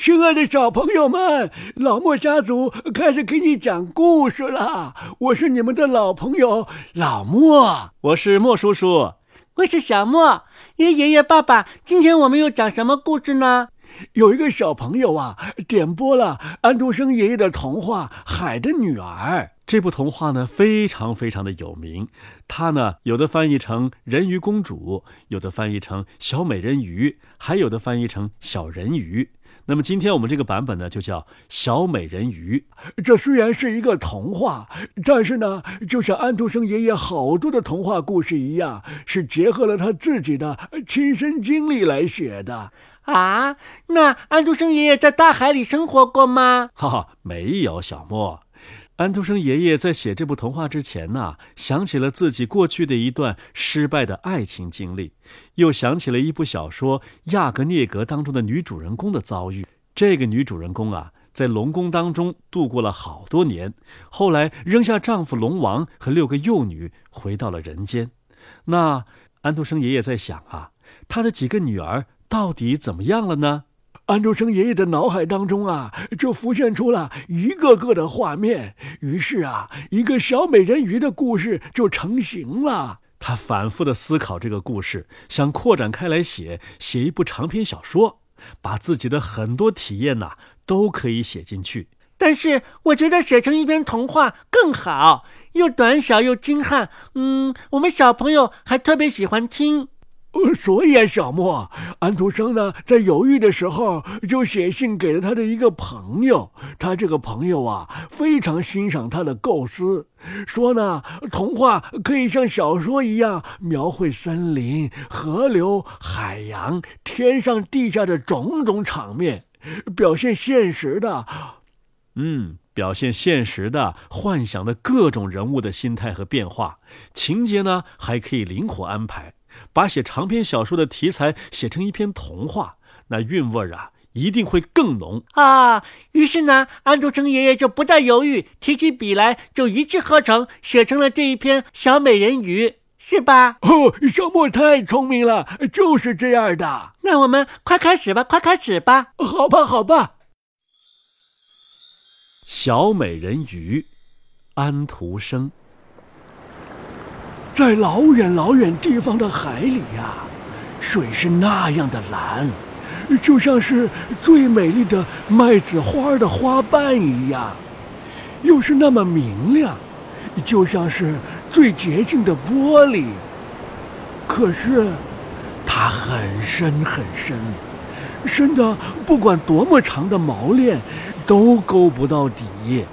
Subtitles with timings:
[0.00, 4.94] 亲爱的小朋友们，老莫家族开始给你讲故事啦。
[5.18, 9.12] 我是你们的老朋友老莫，我是莫叔叔，
[9.56, 10.44] 我是小莫。
[10.76, 13.68] 爷爷爷爸爸，今天我们又讲什么故事呢？
[14.14, 15.36] 有一个小朋友啊，
[15.68, 19.50] 点播了安徒生爷爷的童话《海的女儿》。
[19.66, 22.08] 这部童话呢，非常非常的有名。
[22.48, 29.30] 它呢，有的翻译成“人鱼公主”，有的翻译成“小美人鱼”，还有的翻译成“小人鱼”。
[29.66, 32.64] 那么今天我们这个版本呢，就叫《小美人鱼》。
[33.02, 34.68] 这虽然是一个童话，
[35.04, 42.72] 但是呢，就像安徒生爷爷好多的童话故事一样，是结合了他自己的亲身经历来写的。
[43.02, 43.56] 啊，
[43.88, 46.70] 那安徒生爷爷在大海里生活过吗？
[46.74, 48.40] 哈哈，没有，小莫。
[48.96, 55.12] 安徒生爷爷在写这部童话之前呢，想起了自己过去的一段失败的爱情经历，
[55.54, 57.00] 又想起了一部小说
[57.32, 59.66] 《亚格涅格》当中的女主人公的遭遇。
[59.94, 63.72] 这个女主人公啊，在龙宫当中度过了好多年，
[64.10, 68.10] 后来扔下丈夫龙王和六个幼女，回到了人间。
[68.66, 69.04] 那
[69.40, 70.72] 安徒生爷爷在想啊，
[71.08, 73.64] 他的几个女儿到底怎么样了呢？
[74.10, 82.98] 安徒生爷爷的脑海当中啊，就浮现出了一个个的画面，于是啊，一个小美人鱼的故事就成型了。
[83.20, 88.20] 他反复的思考这个故事，想扩展开来写，写一部长篇小说，
[88.60, 90.32] 把自己的很多体验呐
[90.66, 91.88] 都可以写进去。
[92.18, 96.90] 但是我觉得写成一篇童话更好，又短小又精悍。
[97.14, 99.86] 嗯，我们小朋友还特别喜欢听。
[100.32, 106.52] 呃，所以啊，小莫，安徒生呢，在犹豫的时候，就写信给了他的一个朋友。
[106.78, 110.06] 他这个朋友啊，非常欣赏他的构思，
[110.46, 119.44] 说呢，童话可以像小说一样描绘森林、河流、海洋、天上地下的种种场面，
[119.96, 121.26] 表现现实的，
[122.14, 126.78] 嗯，表现现实的幻想的各种人物的心态和变化，
[127.12, 129.34] 情节呢，还可以灵活安排。
[129.72, 132.76] 把写长篇小说的题材写成一篇童话，
[133.08, 135.84] 那韵味儿啊，一定会更浓啊！
[136.12, 142.68] 于是呢，安徒生爷爷就不再犹豫，提起笔来就一气呵成，写成了这一篇《小美人鱼》，
[142.98, 143.58] 是吧？
[143.62, 146.94] 哦，小莫太聪明了，就是这样的。
[147.02, 149.12] 那我们快开始吧，快开始吧。
[149.18, 150.14] 好吧，好吧。
[152.46, 153.84] 小美人鱼，
[154.54, 155.50] 安徒生。
[157.54, 160.14] 在老远老远地方的海里呀，
[160.80, 162.48] 水是那样的蓝，
[163.20, 163.88] 就像是
[164.22, 167.50] 最美丽的麦子花的花瓣一样；
[168.42, 169.76] 又是那么明亮，
[170.44, 171.14] 就像是
[171.50, 173.04] 最洁净的玻璃。
[174.26, 174.88] 可是，
[175.66, 177.36] 它很深很深，
[178.24, 180.80] 深的不管多么长的锚链，
[181.26, 182.86] 都勾不到底。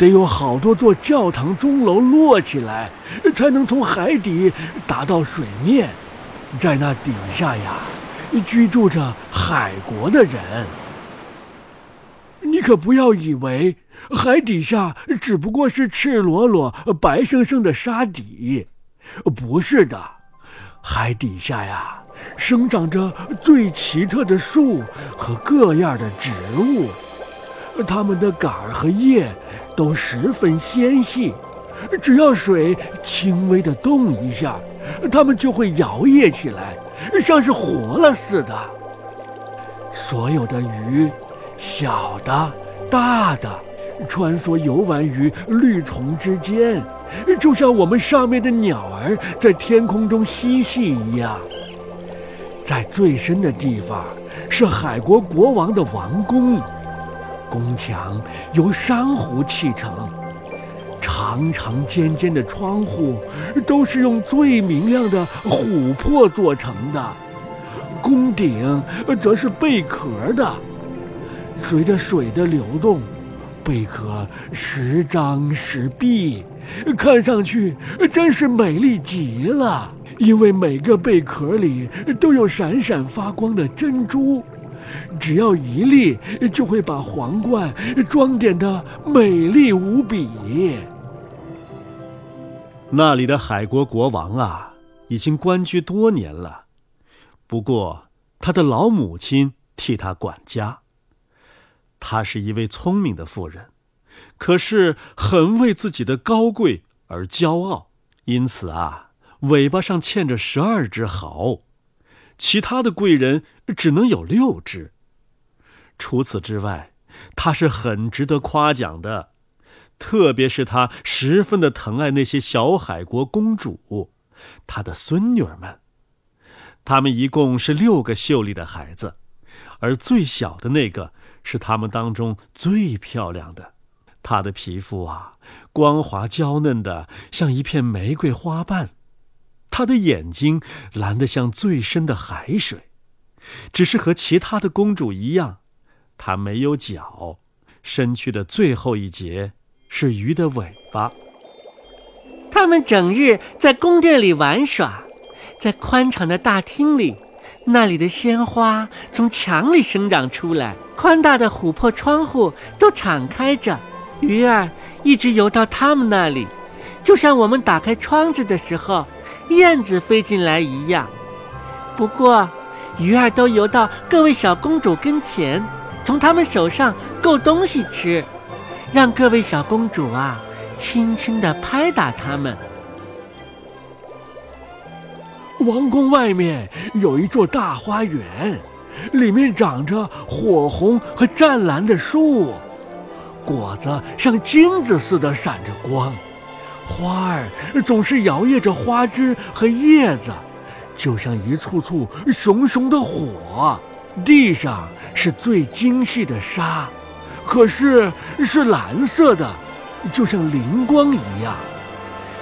[0.00, 2.90] 得有好多座教堂钟楼摞起来，
[3.36, 4.50] 才能从海底
[4.86, 5.90] 打到水面。
[6.58, 7.74] 在那底下呀，
[8.46, 10.66] 居住着海国的人。
[12.40, 13.76] 你可不要以为
[14.10, 18.68] 海底下只不过是赤裸裸、白生生的沙底，
[19.36, 20.00] 不是的，
[20.80, 22.02] 海底下呀，
[22.38, 23.12] 生长着
[23.42, 24.82] 最奇特的树
[25.14, 26.88] 和各样的植物，
[27.86, 29.30] 它们的杆儿和叶。
[29.80, 31.32] 都十分纤细，
[32.02, 34.56] 只要水轻微的动一下，
[35.10, 36.76] 它们就会摇曳起来，
[37.24, 38.54] 像是活了似的。
[39.90, 41.10] 所有的鱼，
[41.56, 42.52] 小的、
[42.90, 43.48] 大的，
[44.06, 46.82] 穿梭游玩于绿丛之间，
[47.40, 51.38] 就像我们上面的鸟儿在天空中嬉戏一样。
[52.66, 54.04] 在最深的地方，
[54.50, 56.60] 是海国国王的王宫。
[57.50, 58.18] 宫墙
[58.52, 60.08] 由珊瑚砌成，
[61.00, 63.16] 长长尖尖的窗户
[63.66, 67.04] 都是用最明亮的琥珀做成的，
[68.00, 68.82] 宫顶
[69.20, 70.48] 则是贝壳的。
[71.62, 73.02] 随着水的流动，
[73.62, 76.44] 贝壳时张时闭，
[76.96, 77.76] 看上去
[78.12, 79.90] 真是美丽极了。
[80.18, 81.88] 因为每个贝壳里
[82.20, 84.42] 都有闪闪发光的珍珠。
[85.18, 86.18] 只要一粒，
[86.52, 87.74] 就会把皇冠
[88.08, 90.28] 装点的美丽无比。
[92.90, 94.74] 那里的海国国王啊，
[95.08, 96.64] 已经官居多年了，
[97.46, 98.06] 不过
[98.38, 100.80] 他的老母亲替他管家。
[102.00, 103.66] 她是一位聪明的妇人，
[104.38, 107.90] 可是很为自己的高贵而骄傲，
[108.24, 109.10] 因此啊，
[109.40, 111.58] 尾巴上嵌着十二只毫。
[112.40, 113.44] 其他的贵人
[113.76, 114.94] 只能有六只。
[115.98, 116.94] 除此之外，
[117.36, 119.32] 他是很值得夸奖的，
[119.98, 124.10] 特别是他十分的疼爱那些小海国公主，
[124.66, 125.80] 他的孙女儿们。
[126.82, 129.16] 他们一共是六个秀丽的孩子，
[129.80, 131.12] 而最小的那个
[131.44, 133.74] 是他们当中最漂亮的。
[134.22, 135.34] 她的皮肤啊，
[135.72, 138.90] 光滑娇嫩的像一片玫瑰花瓣，
[139.80, 140.60] 她的眼睛
[140.92, 142.90] 蓝得像最深的海水。
[143.72, 145.60] 只是和其他的公主一样，
[146.18, 147.38] 她没有脚，
[147.82, 149.52] 身躯的最后一节
[149.88, 151.12] 是鱼的尾巴。
[152.50, 155.04] 他们整日在宫殿里玩耍。
[155.58, 157.16] 在宽敞的大厅里，
[157.66, 163.78] 那里的鲜花从墙里生长出来，宽大的琥珀窗户都敞开着，
[164.20, 164.70] 鱼儿
[165.02, 166.46] 一直游到他们那里，
[167.04, 169.06] 就像我们打开窗子的时候，
[169.50, 171.08] 燕子飞进来一样。
[171.96, 172.48] 不过，
[172.98, 175.62] 鱼儿都游到各位小公主跟前，
[176.04, 178.24] 从他们手上够东西吃，
[178.92, 180.40] 让各位小公主啊，
[180.78, 182.56] 轻轻地拍打它们。
[185.60, 188.58] 王宫外面有一座大花园，
[189.12, 192.54] 里面长着火红和湛蓝的树，
[193.44, 196.14] 果子像金子似的闪着光，
[196.90, 197.48] 花儿
[197.82, 200.32] 总是摇曳着花枝和叶子，
[200.96, 203.80] 就像一簇簇熊熊的火。
[204.24, 206.88] 地上是最精细的沙，
[207.46, 208.12] 可是
[208.44, 209.48] 是蓝色的，
[210.12, 211.54] 就像灵光一样。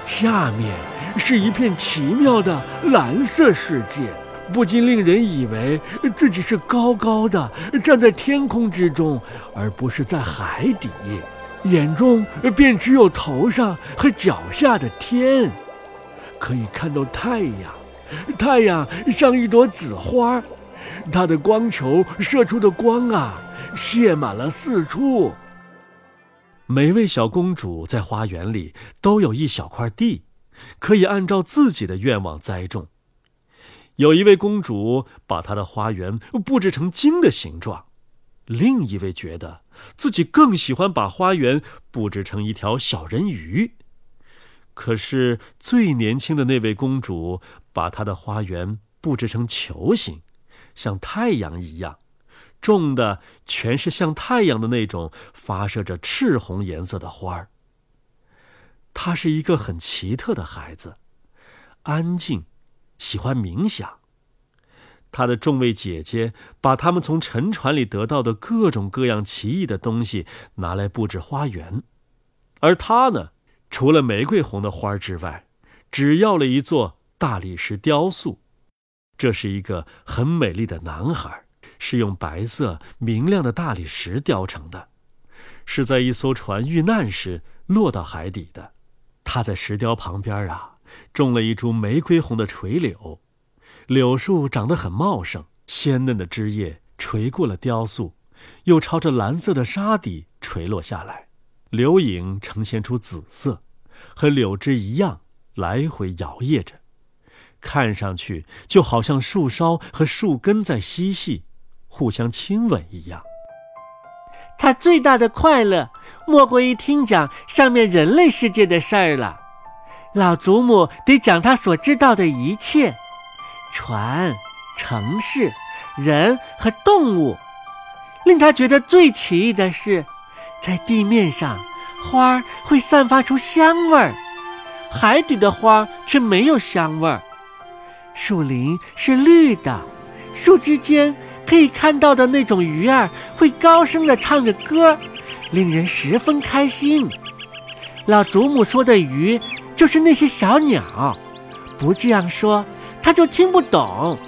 [0.05, 0.75] 下面。
[1.17, 2.63] 是一片奇妙的
[2.93, 4.03] 蓝色世界，
[4.53, 5.81] 不禁令人以为
[6.15, 7.51] 自己是高高的
[7.83, 9.21] 站在天空之中，
[9.53, 10.89] 而不是在海底，
[11.65, 12.25] 眼中
[12.57, 15.51] 便只有头上和脚下的天。
[16.39, 17.75] 可以看到太阳，
[18.39, 20.43] 太阳像一朵紫花，
[21.11, 23.41] 它的光球射出的光啊，
[23.75, 25.33] 泻满了四处。
[26.67, 30.25] 每位小公主在花园里都有一小块地。
[30.81, 32.89] 可以按照自己的愿望栽种。
[33.95, 37.85] 有一位公主把她的花园布置成鲸的形状，
[38.49, 39.61] 另一位觉得
[39.99, 41.61] 自己更喜欢把花园
[41.91, 43.75] 布置成一条小人鱼。
[44.73, 47.43] 可是最年轻的那位公主
[47.75, 50.23] 把她的花园布置成球形，
[50.75, 51.99] 像太阳一样，
[52.61, 57.51] 种的全是像太阳的那种发射着赤红颜色的花儿。
[58.95, 60.97] 他是一个很奇特的孩子，
[61.83, 62.47] 安静，
[62.97, 63.99] 喜欢冥想。
[65.11, 70.27] 他的众位姐姐把他们从沉船里得到的各种各样奇异的东西
[70.57, 71.83] 拿来布置花园，
[72.61, 73.31] 而他呢，
[73.71, 75.47] 除了玫瑰红的花之外，
[75.91, 78.41] 只要了一座大理石雕塑。
[79.17, 81.47] 这是一个很美丽的男孩，
[81.79, 84.89] 是用白色明亮的大理石雕成的，
[85.67, 88.73] 是在一艘船遇难时落到海底的。
[89.25, 90.77] 他在石雕旁边啊，
[91.13, 93.21] 种了一株玫瑰红的垂柳，
[93.89, 98.13] 柳树长得很茂盛，鲜嫩的枝叶垂过了雕塑，
[98.65, 101.29] 又朝着蓝色的沙底垂落下来，
[101.71, 103.63] 柳影呈现出紫色，
[104.15, 105.23] 和柳枝一样
[105.55, 106.75] 来回摇曳着，
[107.63, 111.45] 看上去就好像树梢和树根在嬉戏，
[111.87, 113.23] 互相亲吻一样。
[114.59, 115.89] 他最大的快乐，
[116.27, 119.41] 莫过于听讲上面人类世界的事儿了。
[120.13, 122.95] 老祖母得讲他所知道的一切：
[123.73, 124.35] 船、
[124.77, 125.53] 城市、
[125.97, 127.37] 人和动物。
[128.25, 130.05] 令他觉得最奇异的是，
[130.63, 131.59] 在地面上，
[132.05, 134.15] 花儿会散发出香味儿，
[134.91, 137.23] 海底的花却没有香味儿。
[138.15, 139.81] 树林是绿的，
[140.35, 141.15] 树枝间。
[141.47, 144.99] 可以看到的那种鱼儿会高声地唱着歌，
[145.51, 147.11] 令人十分开心。
[148.05, 149.41] 老祖母说的鱼
[149.75, 151.17] 就是那些小鸟，
[151.79, 152.63] 不这样说
[153.09, 154.19] 他就听不懂，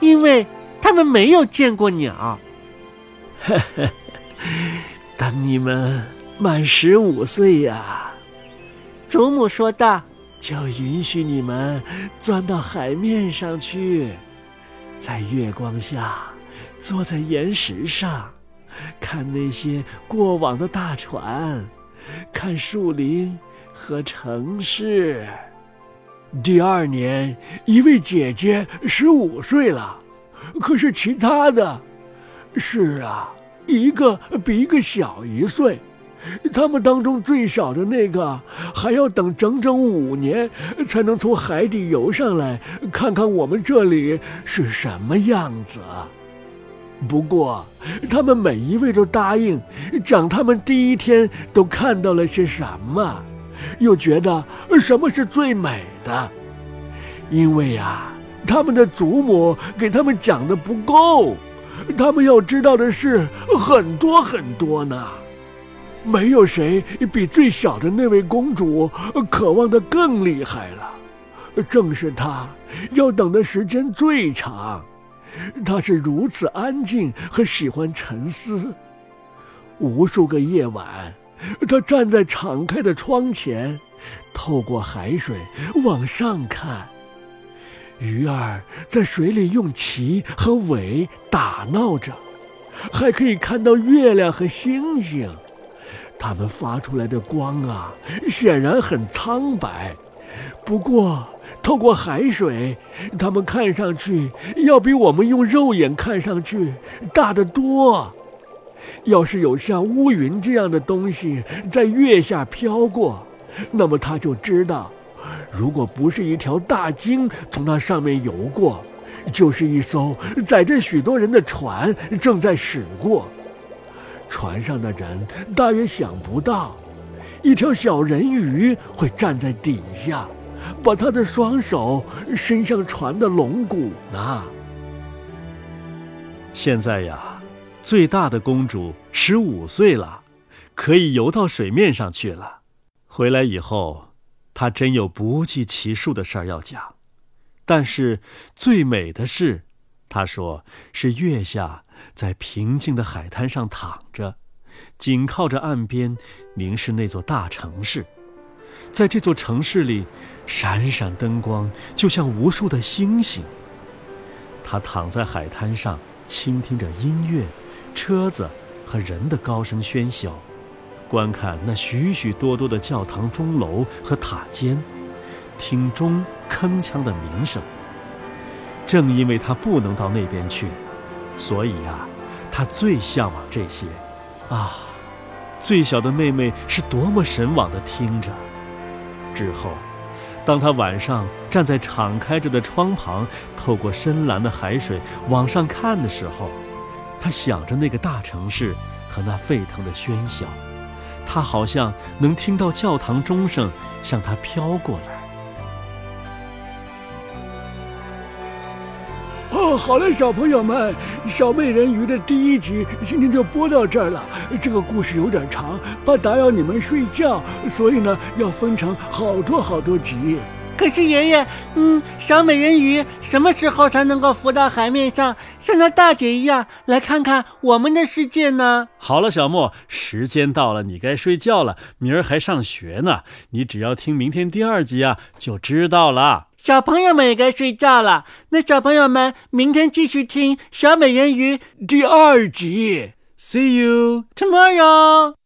[0.00, 0.44] 因为
[0.82, 2.36] 他们没有见过鸟。
[3.44, 3.88] 呵呵，
[5.16, 6.04] 等你们
[6.36, 8.12] 满十五岁呀，
[9.08, 10.02] 祖母说道，
[10.40, 11.80] 就允许你们
[12.18, 14.10] 钻到海面上去，
[14.98, 16.16] 在月光下。
[16.80, 18.28] 坐在岩石上，
[18.98, 21.64] 看那些过往的大船，
[22.32, 23.38] 看树林
[23.72, 25.24] 和城市。
[26.42, 29.98] 第二年，一位姐姐十五岁了，
[30.60, 31.80] 可是其他的，
[32.56, 33.32] 是啊，
[33.66, 35.78] 一个比一个小一岁。
[36.54, 38.40] 他们当中最小的那个，
[38.74, 40.50] 还要等整整五年
[40.86, 42.58] 才能从海底游上来，
[42.90, 45.80] 看看我们这里是什么样子。
[47.06, 47.66] 不过，
[48.08, 49.60] 他们每一位都答应
[50.02, 53.22] 讲他们第一天都看到了些什么，
[53.78, 54.44] 又觉得
[54.80, 56.30] 什么是最美的。
[57.30, 58.12] 因为呀，
[58.46, 61.36] 他们的祖母给他们讲的不够，
[61.96, 63.26] 他们要知道的事
[63.58, 65.06] 很多很多呢。
[66.04, 68.90] 没有谁比最小的那位公主
[69.30, 70.92] 渴望的更厉害了，
[71.70, 72.46] 正是她
[72.90, 74.84] 要等的时间最长。
[75.64, 78.74] 她是如此安静和喜欢沉思。
[79.78, 80.86] 无数个夜晚，
[81.68, 83.80] 他站在敞开的窗前，
[84.32, 85.36] 透过海水
[85.84, 86.88] 往上看。
[87.98, 92.12] 鱼儿在水里用鳍和尾打闹着，
[92.92, 95.30] 还可以看到月亮和星星。
[96.18, 97.92] 它们发出来的光啊，
[98.28, 99.94] 显然很苍白，
[100.64, 101.26] 不过。
[101.62, 102.76] 透过海水，
[103.18, 104.30] 它们看上去
[104.66, 106.74] 要比我们用肉眼看上去
[107.14, 108.14] 大得多。
[109.04, 113.26] 要是有像乌云这样的东西在月下飘过，
[113.70, 114.90] 那么他就知道，
[115.50, 118.84] 如果不是一条大鲸从那上面游过，
[119.32, 123.28] 就是一艘载着许多人的船正在驶过。
[124.28, 126.74] 船上的人大约想不到，
[127.42, 130.26] 一条小人鱼会站在底下。
[130.82, 132.02] 把他的双手
[132.34, 134.42] 伸向船的龙骨呢。
[136.54, 137.33] 现在呀，
[137.84, 140.22] 最大的公主十五岁了，
[140.74, 142.62] 可以游到水面上去了。
[143.06, 144.14] 回来以后，
[144.54, 146.94] 她真有不计其数的事儿要讲。
[147.66, 148.20] 但是
[148.56, 149.66] 最美的事，
[150.08, 150.64] 她说
[150.94, 154.36] 是月下在平静的海滩上躺着，
[154.96, 156.16] 紧靠着岸边，
[156.54, 158.06] 凝视那座大城市。
[158.94, 160.06] 在这座城市里，
[160.46, 163.44] 闪闪灯光就像无数的星星。
[164.64, 167.44] 他躺在海滩上，倾听着音乐、
[167.94, 168.48] 车子
[168.86, 170.32] 和人的高声喧嚣，
[171.08, 174.82] 观看那许许多多的教堂钟楼和塔尖，
[175.58, 177.62] 听钟铿锵的鸣声。
[178.86, 180.66] 正因为他不能到那边去，
[181.36, 182.06] 所以呀，
[182.52, 183.86] 他最向往这些。
[184.50, 184.72] 啊，
[185.60, 188.30] 最小的妹妹是多么神往地听着。
[189.34, 189.70] 之后，
[190.44, 196.50] 当他晚上站在敞开着的窗旁，透过深蓝的海水往上看的时候，
[197.24, 198.74] 他想着那个大城市
[199.08, 200.44] 和那沸腾的喧嚣，
[201.24, 205.24] 他好像能听到教堂钟声向他飘过来。
[209.52, 210.94] 哦，好了，小朋友们，
[211.34, 214.22] 《小美人鱼》的第一集今天就播到这儿了。
[214.60, 220.40] 这个故事有点长，怕打扰你们睡觉，所以呢，要分成好多好多集。
[220.76, 228.88] 可是爷爷，嗯，小美人鱼什么时候才能够浮到海面上，像她大姐一样来看看我们的世界呢？
[228.98, 231.76] 好了，小莫，时间到了，你该睡觉了。
[231.98, 236.48] 明儿还上学呢，你只要听明天第二集啊，就知道了。
[236.56, 238.24] 小朋友们也该睡觉了。
[238.48, 243.12] 那小朋友们，明天继续听《小美人鱼》第二集。
[243.36, 245.43] See you tomorrow.